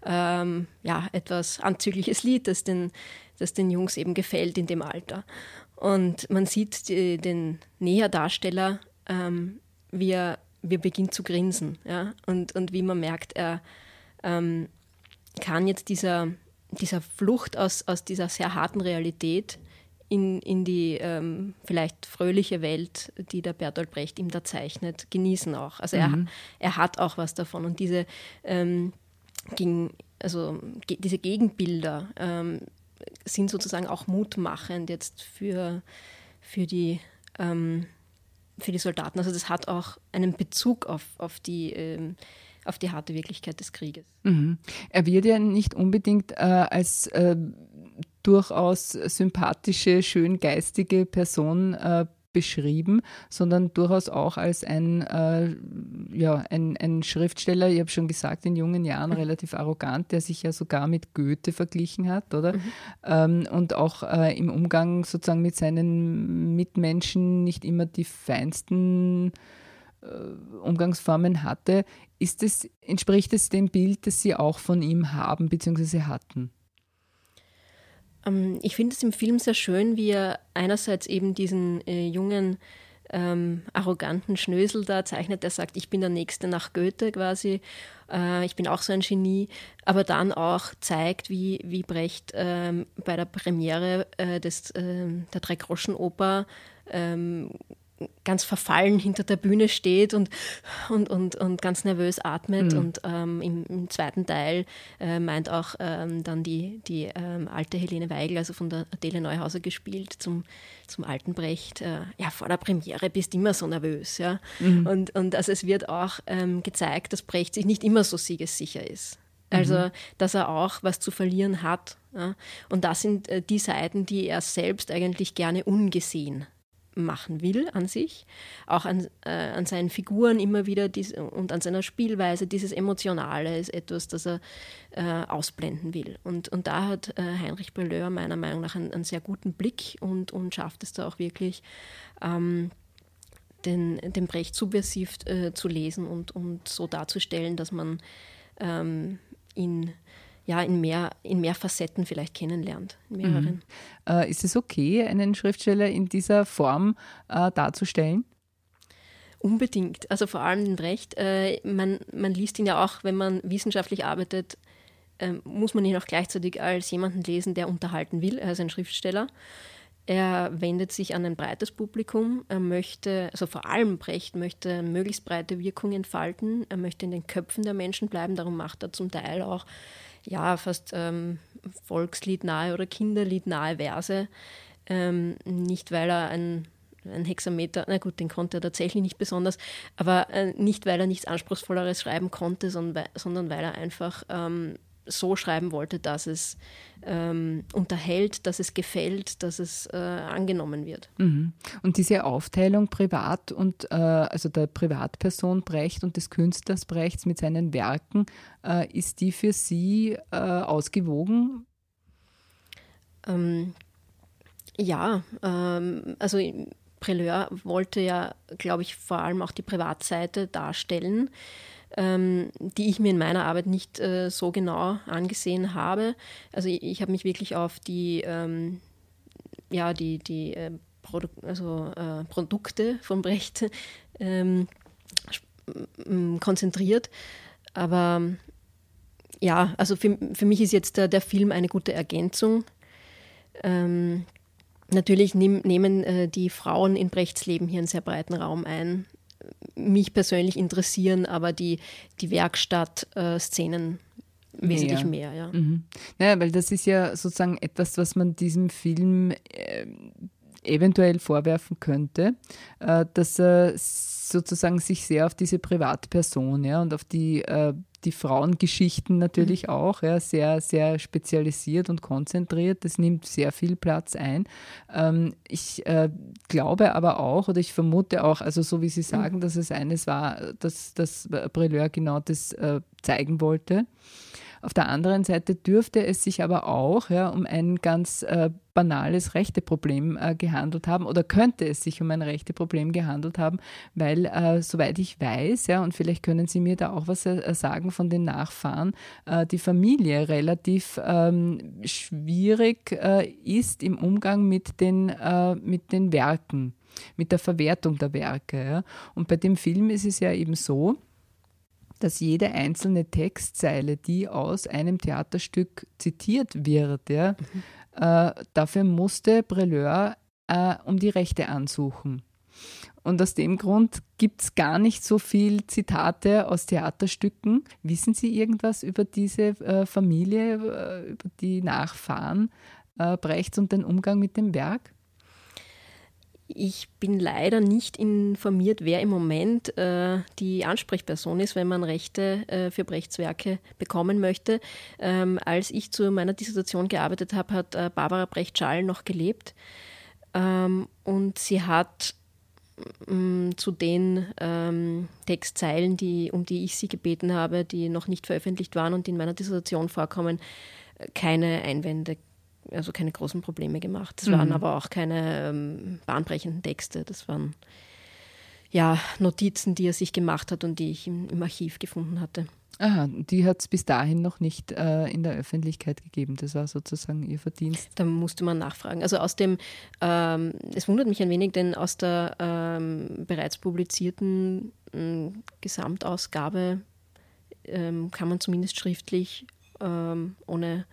ähm, 0.04 0.66
ja, 0.82 1.08
etwas 1.12 1.60
anzügliches 1.60 2.22
Lied, 2.22 2.46
das 2.46 2.64
den, 2.64 2.92
das 3.38 3.54
den 3.54 3.70
Jungs 3.70 3.96
eben 3.96 4.14
gefällt 4.14 4.58
in 4.58 4.66
dem 4.66 4.82
Alter. 4.82 5.24
Und 5.76 6.28
man 6.28 6.46
sieht 6.46 6.88
die, 6.88 7.16
den 7.16 7.58
Näherdarsteller, 7.78 8.80
ähm, 9.06 9.60
wie, 9.90 10.10
er, 10.10 10.38
wie 10.62 10.74
er 10.74 10.80
beginnt 10.80 11.14
zu 11.14 11.22
grinsen. 11.22 11.78
Ja? 11.84 12.12
Und, 12.26 12.54
und 12.54 12.72
wie 12.72 12.82
man 12.82 13.00
merkt, 13.00 13.34
er 13.34 13.62
ähm, 14.22 14.68
kann 15.40 15.66
jetzt 15.66 15.88
dieser, 15.88 16.28
dieser 16.70 17.00
Flucht 17.00 17.56
aus, 17.56 17.86
aus 17.86 18.04
dieser 18.04 18.28
sehr 18.28 18.54
harten 18.54 18.80
Realität 18.80 19.58
in, 20.10 20.40
in 20.40 20.64
die 20.64 20.98
ähm, 21.00 21.54
vielleicht 21.64 22.04
fröhliche 22.04 22.62
Welt, 22.62 23.12
die 23.32 23.42
der 23.42 23.52
Bertolt 23.52 23.92
Brecht 23.92 24.18
ihm 24.18 24.28
da 24.28 24.42
zeichnet, 24.42 25.06
genießen 25.10 25.54
auch. 25.54 25.78
Also 25.78 25.96
mhm. 25.96 26.28
er, 26.58 26.70
er 26.70 26.76
hat 26.76 26.98
auch 26.98 27.16
was 27.16 27.34
davon. 27.34 27.64
Und 27.64 27.78
diese, 27.78 28.06
ähm, 28.42 28.92
gegen, 29.54 29.90
also, 30.18 30.60
ge 30.86 30.98
diese 31.00 31.18
Gegenbilder 31.18 32.08
ähm, 32.16 32.60
sind 33.24 33.50
sozusagen 33.50 33.86
auch 33.86 34.08
mutmachend 34.08 34.90
jetzt 34.90 35.22
für, 35.22 35.80
für, 36.40 36.66
die, 36.66 37.00
ähm, 37.38 37.86
für 38.58 38.72
die 38.72 38.78
Soldaten. 38.78 39.20
Also 39.20 39.32
das 39.32 39.48
hat 39.48 39.68
auch 39.68 39.96
einen 40.10 40.32
Bezug 40.32 40.86
auf, 40.86 41.04
auf 41.18 41.38
die 41.38 41.72
ähm, 41.72 42.16
auf 42.64 42.78
die 42.78 42.90
harte 42.90 43.14
Wirklichkeit 43.14 43.60
des 43.60 43.72
Krieges. 43.72 44.04
Mhm. 44.22 44.58
Er 44.90 45.06
wird 45.06 45.24
ja 45.24 45.38
nicht 45.38 45.74
unbedingt 45.74 46.32
äh, 46.32 46.34
als 46.36 47.06
äh, 47.08 47.36
durchaus 48.22 48.90
sympathische, 48.90 50.02
schön 50.02 50.40
geistige 50.40 51.06
Person 51.06 51.74
äh, 51.74 52.06
beschrieben, 52.32 53.02
sondern 53.28 53.72
durchaus 53.74 54.08
auch 54.08 54.36
als 54.36 54.62
ein, 54.62 55.02
äh, 55.02 55.56
ja, 56.12 56.44
ein, 56.50 56.76
ein 56.76 57.02
Schriftsteller, 57.02 57.68
ich 57.68 57.80
habe 57.80 57.90
schon 57.90 58.08
gesagt, 58.08 58.46
in 58.46 58.56
jungen 58.56 58.84
Jahren 58.84 59.12
relativ 59.12 59.54
arrogant, 59.54 60.12
der 60.12 60.20
sich 60.20 60.42
ja 60.42 60.52
sogar 60.52 60.86
mit 60.86 61.12
Goethe 61.14 61.52
verglichen 61.52 62.08
hat, 62.08 62.32
oder? 62.34 62.52
Mhm. 62.52 62.62
Ähm, 63.04 63.48
und 63.50 63.74
auch 63.74 64.02
äh, 64.02 64.36
im 64.38 64.48
Umgang 64.50 65.04
sozusagen 65.04 65.42
mit 65.42 65.56
seinen 65.56 66.54
Mitmenschen 66.54 67.42
nicht 67.42 67.64
immer 67.64 67.86
die 67.86 68.04
feinsten 68.04 69.32
Umgangsformen 70.62 71.42
hatte. 71.42 71.84
Ist 72.18 72.42
es, 72.42 72.68
entspricht 72.80 73.32
es 73.32 73.48
dem 73.48 73.68
Bild, 73.68 74.06
das 74.06 74.22
Sie 74.22 74.34
auch 74.34 74.58
von 74.58 74.82
ihm 74.82 75.12
haben 75.12 75.48
bzw. 75.48 76.02
hatten? 76.02 76.50
Ähm, 78.26 78.58
ich 78.62 78.76
finde 78.76 78.94
es 78.94 79.02
im 79.02 79.12
Film 79.12 79.38
sehr 79.38 79.54
schön, 79.54 79.96
wie 79.96 80.10
er 80.10 80.40
einerseits 80.54 81.06
eben 81.06 81.34
diesen 81.34 81.86
äh, 81.86 82.08
jungen, 82.08 82.58
ähm, 83.12 83.62
arroganten 83.72 84.36
Schnösel 84.36 84.84
da 84.84 85.04
zeichnet, 85.04 85.42
der 85.42 85.50
sagt, 85.50 85.76
ich 85.76 85.90
bin 85.90 86.00
der 86.00 86.10
Nächste 86.10 86.46
nach 86.46 86.72
Goethe 86.72 87.10
quasi, 87.10 87.60
äh, 88.10 88.44
ich 88.44 88.54
bin 88.54 88.68
auch 88.68 88.82
so 88.82 88.92
ein 88.92 89.00
Genie, 89.00 89.48
aber 89.84 90.04
dann 90.04 90.32
auch 90.32 90.66
zeigt, 90.80 91.28
wie, 91.28 91.60
wie 91.64 91.82
Brecht 91.82 92.32
ähm, 92.34 92.86
bei 93.04 93.16
der 93.16 93.24
Premiere 93.24 94.06
äh, 94.16 94.38
des, 94.38 94.70
äh, 94.70 95.08
der 95.34 95.40
Drei-Groschen-Oper 95.40 96.46
ähm, 96.90 97.50
ganz 98.24 98.44
verfallen 98.44 98.98
hinter 98.98 99.24
der 99.24 99.36
Bühne 99.36 99.68
steht 99.68 100.14
und, 100.14 100.30
und, 100.88 101.10
und, 101.10 101.36
und 101.36 101.62
ganz 101.62 101.84
nervös 101.84 102.18
atmet. 102.18 102.72
Mhm. 102.72 102.78
Und 102.78 103.00
ähm, 103.04 103.42
im, 103.42 103.64
im, 103.68 103.90
zweiten 103.90 104.26
Teil 104.26 104.66
äh, 104.98 105.20
meint 105.20 105.50
auch 105.50 105.74
ähm, 105.78 106.22
dann 106.22 106.42
die, 106.42 106.80
die 106.86 107.10
ähm, 107.14 107.48
alte 107.48 107.76
Helene 107.76 108.10
Weigel, 108.10 108.38
also 108.38 108.52
von 108.52 108.70
der 108.70 108.86
Adele 108.92 109.20
Neuhauser 109.20 109.60
gespielt, 109.60 110.14
zum, 110.18 110.44
zum 110.86 111.04
alten 111.04 111.34
Brecht, 111.34 111.80
äh, 111.80 112.00
ja, 112.18 112.30
vor 112.30 112.48
der 112.48 112.56
Premiere 112.56 113.10
bist 113.10 113.34
du 113.34 113.38
immer 113.38 113.54
so 113.54 113.66
nervös. 113.66 114.18
Ja? 114.18 114.40
Mhm. 114.58 114.86
Und, 114.86 115.14
und 115.14 115.34
also 115.34 115.52
es 115.52 115.66
wird 115.66 115.88
auch 115.88 116.20
ähm, 116.26 116.62
gezeigt, 116.62 117.12
dass 117.12 117.22
Brecht 117.22 117.54
sich 117.54 117.66
nicht 117.66 117.84
immer 117.84 118.04
so 118.04 118.16
siegessicher 118.16 118.88
ist. 118.88 119.18
Also, 119.52 119.74
mhm. 119.74 119.90
dass 120.16 120.34
er 120.34 120.48
auch 120.48 120.82
was 120.82 121.00
zu 121.00 121.10
verlieren 121.10 121.62
hat. 121.62 121.96
Ja? 122.14 122.36
Und 122.68 122.84
das 122.84 123.00
sind 123.00 123.28
äh, 123.28 123.42
die 123.42 123.58
Seiten, 123.58 124.06
die 124.06 124.28
er 124.28 124.40
selbst 124.40 124.92
eigentlich 124.92 125.34
gerne 125.34 125.64
ungesehen 125.64 126.46
machen 126.94 127.40
will 127.40 127.68
an 127.72 127.86
sich, 127.86 128.26
auch 128.66 128.84
an, 128.84 129.06
äh, 129.24 129.30
an 129.30 129.66
seinen 129.66 129.90
Figuren 129.90 130.40
immer 130.40 130.66
wieder 130.66 130.88
dies, 130.88 131.12
und 131.12 131.52
an 131.52 131.60
seiner 131.60 131.82
Spielweise. 131.82 132.46
Dieses 132.46 132.72
Emotionale 132.72 133.58
ist 133.58 133.72
etwas, 133.72 134.08
das 134.08 134.26
er 134.26 134.40
äh, 134.90 135.02
ausblenden 135.28 135.94
will. 135.94 136.18
Und, 136.24 136.48
und 136.48 136.66
da 136.66 136.86
hat 136.86 137.16
äh, 137.18 137.22
Heinrich 137.22 137.74
Brelleur 137.74 138.10
meiner 138.10 138.36
Meinung 138.36 138.60
nach 138.60 138.74
einen, 138.74 138.92
einen, 138.92 139.04
sehr 139.04 139.20
guten 139.20 139.52
Blick 139.52 139.96
und, 140.00 140.32
und 140.32 140.54
schafft 140.54 140.82
es 140.82 140.92
da 140.92 141.06
auch 141.06 141.18
wirklich, 141.18 141.62
ähm, 142.20 142.70
den, 143.64 143.98
den 143.98 144.26
Brecht 144.26 144.54
subversiv 144.54 145.18
äh, 145.26 145.52
zu 145.52 145.68
lesen 145.68 146.06
und, 146.06 146.34
und 146.34 146.66
so 146.66 146.86
darzustellen, 146.86 147.56
dass 147.56 147.72
man 147.72 148.00
ähm, 148.58 149.18
ihn 149.54 149.92
ja, 150.50 150.60
in, 150.62 150.80
mehr, 150.80 151.10
in 151.22 151.40
mehr 151.40 151.54
Facetten 151.54 152.06
vielleicht 152.06 152.34
kennenlernt, 152.34 152.98
mehreren. 153.08 153.62
Mhm. 154.08 154.12
Äh, 154.12 154.28
ist 154.28 154.42
es 154.42 154.56
okay, 154.56 155.06
einen 155.06 155.36
Schriftsteller 155.36 155.88
in 155.88 156.06
dieser 156.06 156.44
Form 156.44 156.96
äh, 157.28 157.52
darzustellen? 157.52 158.24
Unbedingt. 159.38 160.10
Also 160.10 160.26
vor 160.26 160.40
allem 160.40 160.64
den 160.64 160.74
Brecht. 160.74 161.14
Äh, 161.16 161.60
man, 161.62 162.00
man 162.12 162.34
liest 162.34 162.58
ihn 162.58 162.66
ja 162.66 162.84
auch, 162.84 163.04
wenn 163.04 163.14
man 163.14 163.40
wissenschaftlich 163.44 164.04
arbeitet, 164.04 164.58
äh, 165.18 165.34
muss 165.44 165.74
man 165.74 165.84
ihn 165.84 165.96
auch 165.96 166.04
gleichzeitig 166.04 166.60
als 166.60 166.90
jemanden 166.90 167.22
lesen, 167.22 167.54
der 167.54 167.68
unterhalten 167.68 168.20
will. 168.20 168.36
Er 168.38 168.50
ist 168.50 168.60
ein 168.60 168.70
Schriftsteller. 168.70 169.28
Er 170.06 170.50
wendet 170.60 170.90
sich 170.90 171.14
an 171.14 171.24
ein 171.24 171.36
breites 171.36 171.70
Publikum. 171.70 172.44
Er 172.48 172.58
möchte, 172.58 173.28
also 173.30 173.46
vor 173.46 173.66
allem 173.66 173.98
Brecht 173.98 174.34
möchte 174.34 174.82
möglichst 174.82 175.24
breite 175.24 175.60
Wirkung 175.60 175.92
entfalten. 175.92 176.66
Er 176.68 176.76
möchte 176.76 177.04
in 177.04 177.12
den 177.12 177.28
Köpfen 177.28 177.62
der 177.62 177.74
Menschen 177.74 178.08
bleiben. 178.08 178.34
Darum 178.34 178.56
macht 178.56 178.82
er 178.82 178.92
zum 178.92 179.12
Teil 179.12 179.42
auch 179.42 179.64
ja, 180.24 180.56
fast 180.56 180.90
ähm, 180.94 181.38
volksliednahe 181.84 182.74
oder 182.74 182.86
kinderliednahe 182.86 183.76
Verse. 183.76 184.28
Ähm, 184.86 185.36
nicht, 185.44 185.92
weil 185.92 186.10
er 186.10 186.28
ein, 186.28 186.66
ein 187.04 187.24
Hexameter, 187.24 187.84
na 187.88 187.98
gut, 187.98 188.18
den 188.20 188.28
konnte 188.28 188.58
er 188.58 188.60
tatsächlich 188.60 189.02
nicht 189.02 189.18
besonders, 189.18 189.58
aber 189.96 190.28
äh, 190.30 190.52
nicht, 190.54 190.86
weil 190.86 191.00
er 191.00 191.06
nichts 191.06 191.26
Anspruchsvolleres 191.26 192.00
schreiben 192.00 192.30
konnte, 192.30 192.70
sondern, 192.70 193.06
sondern 193.14 193.50
weil 193.50 193.64
er 193.64 193.74
einfach 193.74 194.24
ähm, 194.28 194.76
so 195.06 195.36
schreiben 195.36 195.72
wollte, 195.72 195.98
dass 195.98 196.26
es 196.26 196.56
ähm, 197.02 197.64
unterhält, 197.72 198.46
dass 198.46 198.58
es 198.58 198.74
gefällt, 198.74 199.42
dass 199.42 199.58
es 199.58 199.86
äh, 199.86 199.96
angenommen 199.96 200.84
wird. 200.84 201.08
Mhm. 201.18 201.52
Und 201.82 201.96
diese 201.96 202.24
Aufteilung 202.24 202.88
Privat 202.88 203.52
und 203.52 203.90
äh, 203.90 203.94
also 203.94 204.48
der 204.48 204.66
Privatperson 204.66 205.62
Brecht 205.62 206.04
und 206.04 206.16
des 206.16 206.30
Künstlers 206.30 206.84
Brechts 206.84 207.26
mit 207.26 207.38
seinen 207.38 207.72
Werken, 207.72 208.26
äh, 208.64 208.86
ist 208.92 209.20
die 209.20 209.32
für 209.32 209.52
Sie 209.52 210.16
äh, 210.30 210.36
ausgewogen? 210.36 211.66
Ähm, 213.26 213.74
ja, 214.78 215.22
ähm, 215.42 216.16
also 216.18 216.38
Preleur 217.00 217.48
wollte 217.64 218.00
ja, 218.00 218.34
glaube 218.58 218.82
ich, 218.82 218.94
vor 218.96 219.18
allem 219.18 219.42
auch 219.42 219.52
die 219.52 219.62
Privatseite 219.62 220.46
darstellen 220.46 221.30
ähm, 221.96 222.50
die 222.60 222.88
ich 222.88 223.00
mir 223.00 223.10
in 223.10 223.18
meiner 223.18 223.44
Arbeit 223.44 223.66
nicht 223.66 223.98
äh, 224.00 224.30
so 224.30 224.52
genau 224.52 224.98
angesehen 225.06 225.74
habe. 225.74 226.14
Also 226.52 226.68
ich, 226.68 226.82
ich 226.82 227.02
habe 227.02 227.12
mich 227.12 227.24
wirklich 227.24 227.56
auf 227.56 227.80
die, 227.80 228.22
ähm, 228.24 228.80
ja, 229.70 229.92
die, 229.92 230.18
die 230.18 230.54
äh, 230.54 230.70
Produ 231.02 231.28
also, 231.42 231.92
äh, 231.96 232.24
Produkte 232.24 232.98
von 233.02 233.22
Brecht 233.22 233.66
ähm, 234.20 234.68
konzentriert. 236.40 237.10
Aber 237.74 238.22
ja, 239.40 239.74
also 239.76 239.96
für, 239.96 240.18
für 240.34 240.46
mich 240.46 240.60
ist 240.60 240.72
jetzt 240.72 240.96
der, 240.96 241.08
der 241.08 241.20
Film 241.20 241.50
eine 241.52 241.68
gute 241.68 241.92
Ergänzung. 241.92 242.64
Ähm, 243.62 244.26
natürlich 244.92 245.34
nehm, 245.34 245.60
nehmen 245.64 246.04
äh, 246.04 246.28
die 246.28 246.50
Frauen 246.50 246.96
in 246.96 247.10
Brechts 247.10 247.46
Leben 247.46 247.68
hier 247.68 247.78
einen 247.78 247.86
sehr 247.86 248.00
breiten 248.00 248.34
Raum 248.34 248.64
ein 248.64 249.06
mich 249.74 250.12
persönlich 250.12 250.56
interessieren, 250.56 251.26
aber 251.26 251.52
die, 251.52 251.78
die 252.20 252.30
Werkstatt-Szenen 252.30 253.98
wesentlich 254.52 255.04
mehr. 255.04 255.32
ja. 255.32 255.50
Mhm. 255.52 255.84
Naja, 256.18 256.38
weil 256.40 256.50
das 256.50 256.70
ist 256.70 256.86
ja 256.86 257.16
sozusagen 257.16 257.56
etwas, 257.58 257.96
was 257.98 258.16
man 258.16 258.36
diesem 258.36 258.68
Film 258.68 259.30
äh, 259.30 259.86
eventuell 260.62 261.18
vorwerfen 261.18 261.78
könnte, 261.80 262.34
äh, 262.80 263.06
dass 263.14 263.38
er 263.38 263.74
sozusagen 264.30 264.78
sich 264.78 265.06
sehr 265.06 265.26
auf 265.26 265.34
diese 265.34 265.58
Privatperson 265.58 266.64
ja, 266.64 266.82
und 266.82 266.94
auf 266.94 267.04
die, 267.04 267.42
äh, 267.42 267.74
die 268.04 268.12
Frauengeschichten 268.12 269.18
natürlich 269.18 269.64
mhm. 269.64 269.70
auch, 269.70 270.02
ja, 270.02 270.20
sehr, 270.20 270.60
sehr 270.60 270.98
spezialisiert 270.98 271.90
und 271.90 272.02
konzentriert. 272.02 272.84
Das 272.84 272.98
nimmt 272.98 273.26
sehr 273.26 273.52
viel 273.52 273.76
Platz 273.76 274.16
ein. 274.16 274.44
Ähm, 274.92 275.34
ich 275.46 275.86
äh, 275.86 276.10
glaube 276.48 276.94
aber 276.94 277.20
auch, 277.20 277.48
oder 277.48 277.60
ich 277.60 277.72
vermute 277.72 278.24
auch, 278.24 278.40
also 278.40 278.62
so 278.62 278.80
wie 278.80 278.88
Sie 278.88 279.02
sagen, 279.02 279.36
mhm. 279.36 279.40
dass 279.40 279.56
es 279.56 279.70
eines 279.70 280.06
war, 280.06 280.54
dass, 280.58 280.94
dass 280.94 281.28
Breleur 281.52 281.88
genau 281.88 282.20
das 282.20 282.52
äh, 282.52 282.80
zeigen 283.02 283.40
wollte. 283.40 283.86
Auf 284.62 284.74
der 284.74 284.88
anderen 284.88 285.24
Seite 285.24 285.54
dürfte 285.54 286.04
es 286.04 286.22
sich 286.22 286.42
aber 286.42 286.66
auch 286.66 287.08
ja, 287.08 287.28
um 287.28 287.46
ein 287.46 287.76
ganz 287.76 288.22
äh, 288.22 288.50
banales 288.74 289.34
Rechteproblem 289.34 290.18
äh, 290.20 290.34
gehandelt 290.34 290.86
haben 290.86 291.06
oder 291.06 291.24
könnte 291.24 291.66
es 291.66 291.82
sich 291.82 292.02
um 292.02 292.10
ein 292.10 292.22
Rechteproblem 292.22 292.92
gehandelt 292.92 293.38
haben, 293.38 293.58
weil 293.94 294.26
äh, 294.26 294.62
soweit 294.62 294.98
ich 294.98 295.20
weiß, 295.20 295.66
ja, 295.66 295.82
und 295.82 295.94
vielleicht 295.94 296.22
können 296.22 296.46
Sie 296.46 296.60
mir 296.60 296.76
da 296.76 296.92
auch 296.92 297.08
was 297.08 297.26
äh, 297.26 297.54
sagen 297.54 297.90
von 297.90 298.10
den 298.10 298.24
Nachfahren, 298.24 298.92
äh, 299.26 299.46
die 299.46 299.58
Familie 299.58 300.28
relativ 300.28 301.00
ähm, 301.04 301.80
schwierig 301.84 302.92
äh, 302.92 303.28
ist 303.44 303.82
im 303.82 303.98
Umgang 303.98 304.44
mit 304.44 304.80
den, 304.80 305.12
mit 305.62 305.92
den 305.92 306.12
Werken 306.12 306.74
mit 307.16 307.32
der 307.32 307.38
Verwertung 307.38 307.98
der 307.98 308.12
Werke. 308.12 308.64
Ja. 308.64 308.84
Und 309.14 309.28
bei 309.28 309.36
dem 309.36 309.56
Film 309.56 309.90
ist 309.90 310.04
es 310.04 310.20
ja 310.20 310.32
eben 310.32 310.54
so, 310.54 310.96
dass 312.00 312.20
jede 312.20 312.52
einzelne 312.52 313.06
Textzeile, 313.06 313.96
die 313.96 314.28
aus 314.28 314.66
einem 314.66 314.98
Theaterstück 314.98 315.86
zitiert 315.98 316.66
wird, 316.66 317.08
ja, 317.10 317.32
mhm. 317.32 318.02
äh, 318.02 318.32
dafür 318.54 318.84
musste 318.84 319.42
Breleur 319.42 320.16
äh, 320.48 320.74
um 320.84 320.98
die 320.98 321.10
Rechte 321.10 321.48
ansuchen. 321.48 322.22
Und 323.02 323.22
aus 323.22 323.34
dem 323.34 323.56
Grund 323.56 324.02
gibt 324.18 324.42
es 324.42 324.54
gar 324.54 324.78
nicht 324.78 325.04
so 325.04 325.18
viel 325.18 325.66
Zitate 325.66 326.48
aus 326.48 326.66
Theaterstücken. 326.66 327.64
Wissen 327.82 328.12
Sie 328.12 328.36
irgendwas 328.36 328.82
über 328.82 329.04
diese 329.04 329.58
äh, 329.60 329.86
Familie, 329.86 330.54
äh, 330.54 331.10
über 331.12 331.30
die 331.40 331.62
Nachfahren 331.62 332.50
äh, 332.98 333.16
Brechts 333.16 333.58
und 333.58 333.72
den 333.72 333.84
Umgang 333.84 334.18
mit 334.18 334.36
dem 334.36 334.54
Werk? 334.54 334.92
Ich 336.52 336.88
bin 336.98 337.20
leider 337.20 337.60
nicht 337.60 337.96
informiert, 337.96 338.84
wer 338.84 339.00
im 339.00 339.08
Moment 339.08 339.76
äh, 339.78 340.18
die 340.40 340.64
Ansprechperson 340.64 341.38
ist, 341.38 341.54
wenn 341.54 341.68
man 341.68 341.84
Rechte 341.84 342.48
äh, 342.48 342.70
für 342.72 342.84
Brechtswerke 342.84 343.60
bekommen 343.78 344.18
möchte. 344.18 344.60
Ähm, 344.98 345.38
als 345.44 345.70
ich 345.70 345.92
zu 345.92 346.10
meiner 346.10 346.32
Dissertation 346.32 346.88
gearbeitet 346.88 347.34
habe, 347.34 347.54
hat 347.54 347.74
äh, 347.76 347.90
Barbara 347.94 348.26
Brecht-Schall 348.26 348.82
noch 348.82 349.04
gelebt. 349.04 349.54
Ähm, 350.34 350.88
und 351.04 351.38
sie 351.38 351.62
hat 351.62 352.14
mm, 353.06 353.50
zu 353.56 353.70
den 353.70 354.26
ähm, 354.40 355.08
Textzeilen, 355.26 355.96
die, 355.96 356.32
um 356.32 356.44
die 356.44 356.64
ich 356.64 356.76
sie 356.76 356.88
gebeten 356.88 357.32
habe, 357.32 357.64
die 357.64 357.88
noch 357.88 358.08
nicht 358.08 358.26
veröffentlicht 358.26 358.74
waren 358.74 358.94
und 358.94 359.06
in 359.06 359.16
meiner 359.16 359.34
Dissertation 359.34 359.88
vorkommen, 359.88 360.40
keine 361.14 361.62
Einwände 361.62 362.16
also 362.72 362.92
keine 362.92 363.12
großen 363.12 363.40
Probleme 363.40 363.80
gemacht. 363.80 364.20
Das 364.20 364.28
mhm. 364.28 364.32
waren 364.32 364.52
aber 364.52 364.76
auch 364.76 364.90
keine 364.90 365.48
ähm, 365.48 366.00
bahnbrechenden 366.06 366.62
Texte. 366.62 367.04
Das 367.04 367.28
waren 367.28 367.54
ja 368.70 368.98
Notizen, 369.18 369.74
die 369.74 369.86
er 369.86 369.92
sich 369.92 370.12
gemacht 370.12 370.52
hat 370.52 370.64
und 370.64 370.78
die 370.78 370.90
ich 370.90 371.06
im, 371.06 371.28
im 371.28 371.42
Archiv 371.42 371.78
gefunden 371.78 372.20
hatte. 372.20 372.46
Aha, 372.78 373.08
die 373.12 373.44
hat 373.44 373.60
es 373.60 373.68
bis 373.68 373.84
dahin 373.84 374.22
noch 374.22 374.40
nicht 374.40 374.72
äh, 374.72 375.06
in 375.08 375.22
der 375.22 375.34
Öffentlichkeit 375.34 376.02
gegeben. 376.02 376.36
Das 376.36 376.54
war 376.54 376.66
sozusagen 376.66 377.28
ihr 377.28 377.38
Verdienst. 377.38 377.90
Da 377.96 378.06
musste 378.06 378.42
man 378.42 378.56
nachfragen. 378.56 379.02
Also 379.02 379.18
aus 379.18 379.36
dem, 379.36 379.58
ähm, 380.00 380.54
es 380.74 380.88
wundert 380.88 381.06
mich 381.06 381.20
ein 381.20 381.28
wenig, 381.28 381.52
denn 381.52 381.74
aus 381.74 381.98
der 381.98 382.36
ähm, 382.38 383.26
bereits 383.26 383.58
publizierten 383.58 384.72
äh, 384.94 385.30
Gesamtausgabe 385.60 386.80
ähm, 387.64 388.10
kann 388.10 388.30
man 388.30 388.40
zumindest 388.40 388.78
schriftlich 388.78 389.46
ähm, 389.80 390.36
ohne 390.46 390.86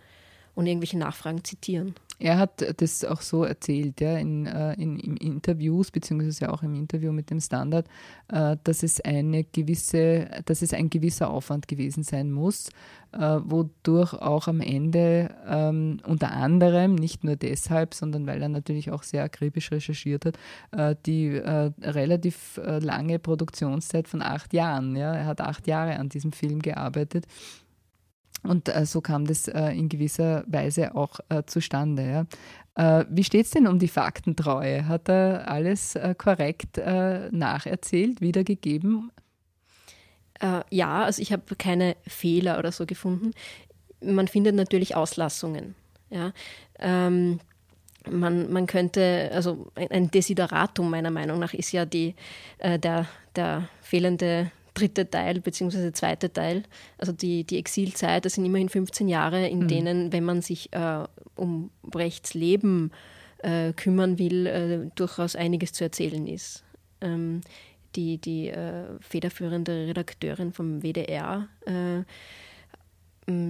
ohne 0.58 0.70
irgendwelche 0.70 0.98
Nachfragen 0.98 1.44
zitieren. 1.44 1.94
Er 2.20 2.36
hat 2.36 2.80
das 2.80 3.04
auch 3.04 3.20
so 3.20 3.44
erzählt, 3.44 4.00
ja, 4.00 4.18
in, 4.18 4.46
äh, 4.46 4.74
in, 4.74 4.98
in 4.98 5.16
Interviews, 5.16 5.92
beziehungsweise 5.92 6.52
auch 6.52 6.64
im 6.64 6.74
Interview 6.74 7.12
mit 7.12 7.30
dem 7.30 7.38
Standard, 7.38 7.86
äh, 8.26 8.56
dass 8.64 8.82
es 8.82 9.00
eine 9.00 9.44
gewisse, 9.44 10.28
dass 10.44 10.62
es 10.62 10.74
ein 10.74 10.90
gewisser 10.90 11.30
Aufwand 11.30 11.68
gewesen 11.68 12.02
sein 12.02 12.32
muss, 12.32 12.70
äh, 13.12 13.38
wodurch 13.44 14.14
auch 14.14 14.48
am 14.48 14.60
Ende 14.60 15.32
ähm, 15.46 16.00
unter 16.04 16.32
anderem, 16.32 16.96
nicht 16.96 17.22
nur 17.22 17.36
deshalb, 17.36 17.94
sondern 17.94 18.26
weil 18.26 18.42
er 18.42 18.48
natürlich 18.48 18.90
auch 18.90 19.04
sehr 19.04 19.22
akribisch 19.22 19.70
recherchiert 19.70 20.24
hat, 20.24 20.38
die 21.06 21.36
relativ 21.36 22.60
lange 22.64 23.18
Produktionszeit 23.18 24.08
von 24.08 24.22
acht 24.22 24.52
Jahren. 24.52 24.96
Ja, 24.96 25.14
er 25.14 25.26
hat 25.26 25.40
acht 25.40 25.66
Jahre 25.66 25.96
an 25.96 26.08
diesem 26.08 26.32
Film 26.32 26.60
gearbeitet 26.60 27.26
und 28.42 28.68
äh, 28.68 28.86
so 28.86 29.00
kam 29.00 29.26
das 29.26 29.48
äh, 29.48 29.70
in 29.70 29.88
gewisser 29.88 30.44
Weise 30.46 30.94
auch 30.94 31.20
äh, 31.28 31.42
zustande. 31.46 32.26
Ja. 32.76 33.00
Äh, 33.00 33.04
wie 33.10 33.24
steht 33.24 33.46
es 33.46 33.50
denn 33.50 33.66
um 33.66 33.78
die 33.78 33.88
Faktentreue? 33.88 34.86
Hat 34.86 35.08
er 35.08 35.50
alles 35.50 35.96
äh, 35.96 36.14
korrekt 36.16 36.78
äh, 36.78 37.28
nacherzählt, 37.30 38.20
wiedergegeben? 38.20 39.10
ja, 40.70 41.02
also 41.02 41.20
ich 41.20 41.32
habe 41.32 41.56
keine 41.56 41.96
Fehler 42.06 42.60
oder 42.60 42.70
so 42.70 42.86
gefunden. 42.86 43.32
Man 44.00 44.28
findet 44.28 44.54
natürlich 44.54 44.94
Auslassungen. 44.94 45.74
Ja. 46.10 46.32
Ähm, 46.78 47.40
man, 48.08 48.48
man 48.52 48.68
könnte, 48.68 49.32
also 49.34 49.72
ein 49.74 50.12
Desideratum 50.12 50.90
meiner 50.90 51.10
Meinung 51.10 51.40
nach 51.40 51.54
ist 51.54 51.72
ja 51.72 51.84
die, 51.84 52.14
der, 52.62 53.08
der 53.34 53.68
fehlende 53.82 54.52
dritte 54.78 55.10
Teil 55.10 55.40
bzw. 55.40 55.92
zweite 55.92 56.32
Teil, 56.32 56.62
also 56.96 57.12
die, 57.12 57.44
die 57.44 57.58
Exilzeit, 57.58 58.24
das 58.24 58.34
sind 58.34 58.44
immerhin 58.44 58.68
15 58.68 59.08
Jahre, 59.08 59.48
in 59.48 59.60
mhm. 59.60 59.68
denen, 59.68 60.12
wenn 60.12 60.24
man 60.24 60.42
sich 60.42 60.72
äh, 60.72 61.04
um 61.34 61.70
Brechts 61.82 62.34
Leben 62.34 62.90
äh, 63.38 63.72
kümmern 63.72 64.18
will, 64.18 64.46
äh, 64.46 64.90
durchaus 64.94 65.36
einiges 65.36 65.72
zu 65.72 65.84
erzählen 65.84 66.26
ist. 66.26 66.64
Ähm, 67.00 67.40
die 67.96 68.18
die 68.18 68.48
äh, 68.48 68.84
federführende 69.00 69.86
Redakteurin 69.88 70.52
vom 70.52 70.82
WDR 70.82 71.48
äh, 71.64 72.04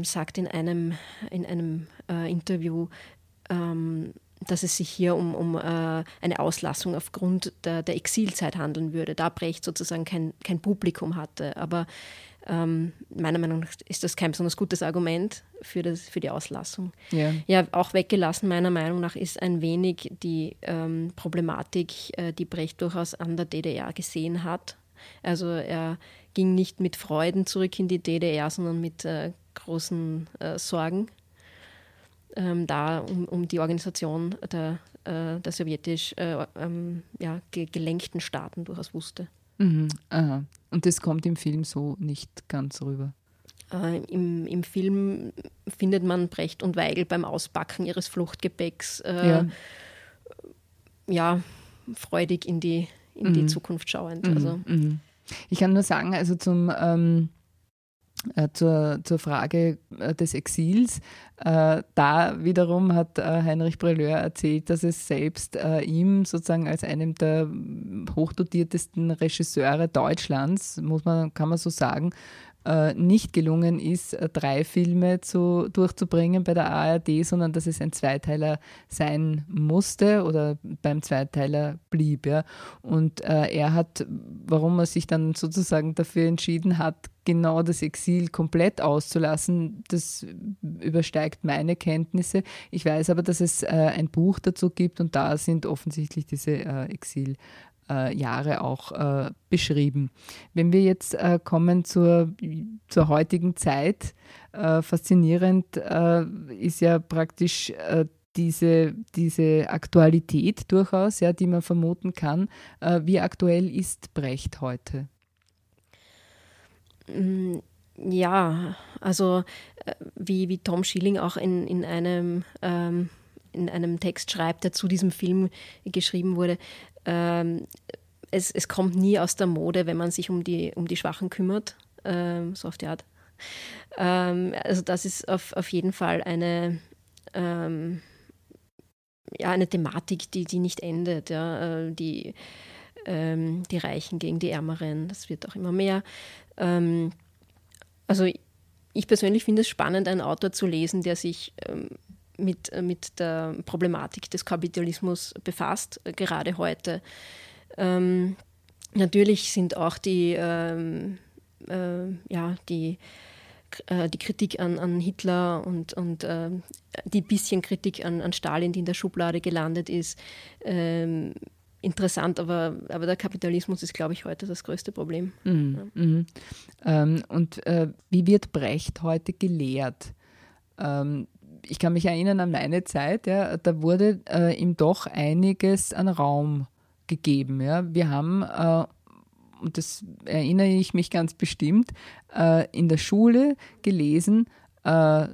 sagt 0.05 0.39
in 0.39 0.47
einem, 0.49 0.95
in 1.31 1.47
einem 1.47 1.87
äh, 2.11 2.31
Interview, 2.31 2.89
ähm, 3.51 4.15
dass 4.47 4.63
es 4.63 4.77
sich 4.77 4.89
hier 4.89 5.17
um, 5.17 5.35
um 5.35 5.57
äh, 5.57 6.05
eine 6.21 6.39
Auslassung 6.39 6.95
aufgrund 6.95 7.53
der, 7.65 7.83
der, 7.83 7.97
Exilzeit 7.97 8.57
handeln 8.57 8.93
würde, 8.93 9.15
da 9.15 9.29
Brecht 9.29 9.65
sozusagen 9.65 10.05
kein, 10.05 10.33
kein 10.45 10.61
Publikum 10.61 11.17
hatte. 11.17 11.57
Aber 11.57 11.87
ähm, 12.47 12.93
meiner 13.11 13.39
Meinung 13.39 13.61
nach 13.61 13.73
ist 13.87 14.05
das 14.05 14.17
kein 14.17 14.31
besonders 14.31 14.57
gutes 14.57 14.83
Argument 14.83 15.43
für, 15.63 15.83
das, 15.83 16.09
für 16.09 16.21
die 16.21 16.31
Auslassung. 16.31 16.93
Ja. 17.11 17.33
ja, 17.47 17.67
auch 17.73 17.95
weggelassen, 17.95 18.49
meiner 18.49 18.71
Meinung 18.71 19.01
nach, 19.01 19.17
ist 19.17 19.43
ein 19.43 19.61
wenig 19.61 20.13
die 20.23 20.57
ähm, 20.63 21.13
Problematik, 21.17 22.17
äh, 22.19 22.33
die 22.33 22.45
Brecht 22.45 22.81
durchaus 22.81 23.15
an 23.15 23.37
der 23.37 23.47
DDR 23.47 23.93
gesehen 23.93 24.45
hat. 24.45 24.77
Also 25.23 25.49
er 25.49 25.99
ging 26.35 26.55
nicht 26.55 26.81
mit 26.81 26.97
Freuden 26.97 27.47
zurück 27.47 27.79
in 27.79 27.89
die 27.89 28.03
DDR, 28.03 28.51
sondern 28.51 28.81
mit 28.81 29.05
äh, 29.05 29.33
großen 29.55 30.29
äh, 30.39 30.59
Sorgen 30.59 31.09
ähm, 32.37 32.67
da 32.67 32.99
um, 32.99 33.25
um, 33.27 33.49
die 33.49 33.61
Organisation 33.61 34.35
der, 34.51 34.79
äh, 35.05 35.41
der 35.41 35.53
sowjetisch 35.53 36.15
äh, 36.17 36.47
ähm, 36.57 37.03
ja, 37.19 37.41
ge 37.51 37.67
gelenkten 37.67 38.21
Staaten 38.21 38.65
durchaus 38.65 38.95
wusste. 38.95 39.29
Mhm, 39.59 39.89
aha. 40.11 40.45
Und 40.71 40.87
das 40.87 41.01
kommt 41.01 41.27
im 41.27 41.37
Film 41.37 41.65
so 41.65 41.97
nicht 41.99 42.49
ganz 42.49 42.81
rüber. 42.83 43.13
Äh, 43.73 43.99
im, 44.05 44.47
Im 44.47 44.63
Film 44.63 45.33
findet 45.67 46.05
man 46.05 46.29
Brecht 46.29 46.63
und 46.63 46.77
Weigel 46.77 47.05
beim 47.05 47.25
Auspacken 47.25 47.87
ihres 47.87 48.09
Fluchtgepäcks 48.09 49.01
äh, 49.01 49.29
ja. 49.29 49.47
ja. 51.07 51.43
freudig 51.95 52.47
in 52.47 52.61
die, 52.61 52.89
in 53.15 53.29
mhm. 53.29 53.35
die 53.35 53.47
Zukunft 53.47 53.91
schauend. 53.91 54.27
Mhm. 54.27 54.35
Also. 54.35 54.61
Mhm. 54.67 55.01
Ich 55.51 55.59
kann 55.59 55.75
nur 55.75 55.83
sagen, 55.83 56.15
also 56.15 56.37
zum 56.37 56.73
ähm, 56.81 57.29
äh, 58.37 58.49
zur, 58.53 59.01
zur 59.05 59.19
Frage 59.19 59.79
äh, 59.99 60.15
des 60.15 60.35
Exils. 60.35 61.01
Äh, 61.39 61.83
da 61.95 62.37
wiederum 62.39 62.95
hat 62.95 63.19
Heinrich 63.19 63.79
Breleur 63.79 64.19
erzählt, 64.19 64.71
dass 64.71 64.83
es 64.83 65.07
selbst 65.07 65.57
ihm 65.85 66.25
sozusagen 66.25 66.67
als 66.67 66.83
einem 66.83 67.15
der 67.15 67.49
hochdotiertesten 68.17 69.13
Regisseure 69.13 69.87
Deutschlands, 69.87 70.81
muss 70.81 71.05
man, 71.05 71.33
kann 71.35 71.49
man 71.49 71.59
so 71.59 71.71
sagen, 71.71 72.11
äh, 72.69 72.93
nicht 72.93 73.33
gelungen 73.33 73.79
ist, 73.79 74.13
äh, 74.13 74.29
drei 74.29 74.63
Filme 74.63 75.23
zu, 75.23 75.69
durchzubringen 75.73 76.45
bei 76.45 76.53
der 76.53 76.71
ARD, 76.71 77.25
sondern 77.25 77.53
dass 77.53 77.67
es 77.67 77.81
ein 77.81 77.93
Zweiteiler 77.93 78.61
sein 78.89 79.47
musste 79.49 80.23
oder 80.25 80.59
beim 80.83 81.01
Zweiteiler 81.01 81.79
blieb. 81.89 82.27
Ja. 82.27 82.45
Und 82.83 83.23
äh, 83.23 83.47
er 83.51 83.73
hat, 83.73 84.07
warum 84.47 84.79
er 84.79 84.87
sich 84.87 85.07
dann 85.07 85.35
sozusagen 85.35 85.95
dafür 85.95 86.27
entschieden 86.27 86.77
hat, 86.77 87.09
genau 87.25 87.63
das 87.63 87.83
Exil 87.83 88.29
komplett 88.29 88.81
auszulassen, 88.81 89.85
das 89.89 90.27
übersteigt 90.63 91.45
meine 91.45 91.77
Kenntnisse. 91.77 92.43
Ich 92.71 92.87
weiß 92.87 93.11
aber, 93.11 93.23
dass 93.23 93.41
es 93.41 93.63
äh, 93.63 93.67
ein 93.67 94.09
Buch 94.09 94.39
dazu 94.39 94.71
gibt 94.71 94.99
und 94.99 95.15
da 95.15 95.37
sind 95.37 95.67
offensichtlich 95.67 96.25
diese 96.25 96.53
äh, 96.53 96.85
Exil 96.87 97.37
äh, 97.89 98.15
Jahre 98.15 98.61
auch 98.61 98.93
äh, 98.93 99.31
beschrieben. 99.51 100.11
Wenn 100.55 100.73
wir 100.73 100.83
jetzt 100.83 101.15
äh, 101.15 101.39
kommen 101.43 101.85
zur, 101.85 102.35
zur 102.89 103.09
heutigen 103.09 103.57
Zeit, 103.57 104.15
äh, 104.53 104.83
faszinierend 104.83 105.77
äh, 105.77 106.25
ist 106.59 106.81
ja 106.81 106.99
praktisch 106.99 107.71
äh, 107.71 108.07
diese, 108.37 108.95
diese 109.17 109.69
Aktualität 109.69 110.71
durchaus, 110.71 111.21
ja, 111.21 111.33
die 111.33 111.49
man 111.49 111.61
vermuten 111.61 112.13
kann. 112.13 112.49
wie 113.03 113.19
aktuell 113.19 113.69
ist 113.69 114.15
Brecht 114.15 114.61
heute? 114.61 115.09
Mm, 117.09 117.59
ja, 117.97 118.77
also 119.01 119.43
wie, 120.15 120.49
wie 120.49 120.59
Tom 120.59 120.85
Schilling 120.85 121.19
auch 121.19 121.37
in, 121.37 121.67
in 121.67 121.85
einem 121.85 122.45
ähm, 122.63 123.11
in 123.53 123.69
einem 123.69 124.01
Text 124.01 124.31
schreibt, 124.31 124.65
der 124.65 124.73
zu 124.73 124.89
diesem 124.89 125.11
Film 125.11 125.51
geschrieben 125.85 126.37
wurde, 126.37 126.59
ähm, 127.09 127.67
es, 128.31 128.51
es 128.51 128.69
kommt 128.69 128.95
nie 128.95 129.19
aus 129.19 129.35
der 129.35 129.47
Mode, 129.47 129.87
wenn 129.87 129.97
man 129.97 130.11
sich 130.11 130.29
um 130.29 130.45
die, 130.45 130.73
um 130.75 130.87
die 130.87 130.97
Schwachen 130.97 131.31
kümmert, 131.31 131.75
ähm, 132.05 132.55
so 132.55 132.69
auf 132.69 132.77
die 132.77 132.87
Art. 132.87 133.05
Ähm, 133.97 134.55
also 134.63 134.83
das 134.83 135.07
ist 135.07 135.27
auf, 135.27 135.55
auf 135.55 135.73
jeden 135.73 135.95
Fall 135.95 136.23
eine, 136.23 136.79
ähm, 137.33 138.03
ja, 139.39 139.51
eine 139.51 139.67
Thematik, 139.67 140.31
die, 140.33 140.45
die 140.45 140.59
nicht 140.59 140.81
endet. 140.81 141.31
Ja, 141.31 141.87
äh, 141.87 141.93
die, 141.93 142.35
ähm, 143.07 143.63
die 143.71 143.79
Reichen 143.79 144.19
gegen 144.19 144.39
die 144.39 144.51
Ärmeren, 144.51 145.09
das 145.09 145.31
wird 145.31 145.49
auch 145.49 145.57
immer 145.57 145.73
mehr. 145.73 146.03
Ähm, 146.59 147.13
also 148.07 148.27
ich 148.93 149.07
persönlich 149.07 149.45
finde 149.45 149.63
es 149.63 149.69
spannend, 149.69 150.09
einen 150.09 150.21
Autor 150.21 150.53
zu 150.53 150.67
lesen, 150.67 151.03
der 151.03 151.17
sich 151.17 151.55
mit, 152.39 152.73
äh, 152.73 152.83
mit 152.83 153.19
der 153.19 153.55
Problematik 153.67 154.31
des 154.31 154.45
Kapitalismus 154.45 155.35
befasst, 155.45 156.01
äh, 156.05 156.13
gerade 156.13 156.57
heute. 156.59 157.03
Ähm, 157.77 158.37
natürlich 158.95 159.53
sind 159.53 159.77
auch 159.77 159.99
die, 159.99 160.35
ähm, 160.39 161.19
äh, 161.69 162.09
ja, 162.29 162.57
die, 162.69 162.99
äh, 163.87 164.09
die 164.09 164.19
Kritik 164.19 164.61
an, 164.61 164.79
an 164.79 165.01
Hitler 165.01 165.67
und, 165.67 165.93
und 165.95 166.25
äh, 166.25 166.51
die 167.05 167.21
bisschen 167.21 167.63
Kritik 167.63 168.05
an, 168.05 168.21
an 168.21 168.33
Stalin, 168.33 168.73
die 168.73 168.81
in 168.81 168.87
der 168.87 168.95
Schublade 168.95 169.41
gelandet 169.41 169.89
ist, 169.91 170.19
ähm, 170.65 171.35
interessant, 171.81 172.41
aber, 172.41 172.77
aber 172.89 173.07
der 173.07 173.17
Kapitalismus 173.17 173.83
ist, 173.83 173.95
glaube 173.95 174.13
ich, 174.13 174.25
heute 174.25 174.47
das 174.47 174.65
größte 174.65 174.93
Problem. 174.93 175.33
Mhm. 175.45 175.77
Ja. 175.77 176.03
Mhm. 176.03 176.27
Ähm, 176.85 177.23
und 177.29 177.67
äh, 177.67 177.89
wie 178.11 178.27
wird 178.27 178.53
Brecht 178.53 179.03
heute 179.03 179.33
gelehrt? 179.33 180.13
Ähm, 180.79 181.29
ich 181.63 181.79
kann 181.79 181.93
mich 181.93 182.07
erinnern 182.07 182.41
an 182.41 182.51
meine 182.51 182.85
Zeit, 182.85 183.27
ja, 183.27 183.57
da 183.57 183.83
wurde 183.83 184.21
äh, 184.29 184.55
ihm 184.55 184.77
doch 184.77 185.07
einiges 185.07 185.93
an 185.93 186.09
Raum 186.09 186.67
gegeben. 187.07 187.61
Ja. 187.61 187.83
Wir 187.93 188.11
haben, 188.11 188.43
äh, 188.43 188.85
und 189.61 189.77
das 189.77 190.05
erinnere 190.25 190.69
ich 190.69 190.95
mich 190.95 191.11
ganz 191.11 191.35
bestimmt, 191.35 191.91
äh, 192.35 192.67
in 192.71 192.89
der 192.89 192.99
Schule 192.99 193.57
gelesen, 193.83 194.47
äh, 194.85 195.27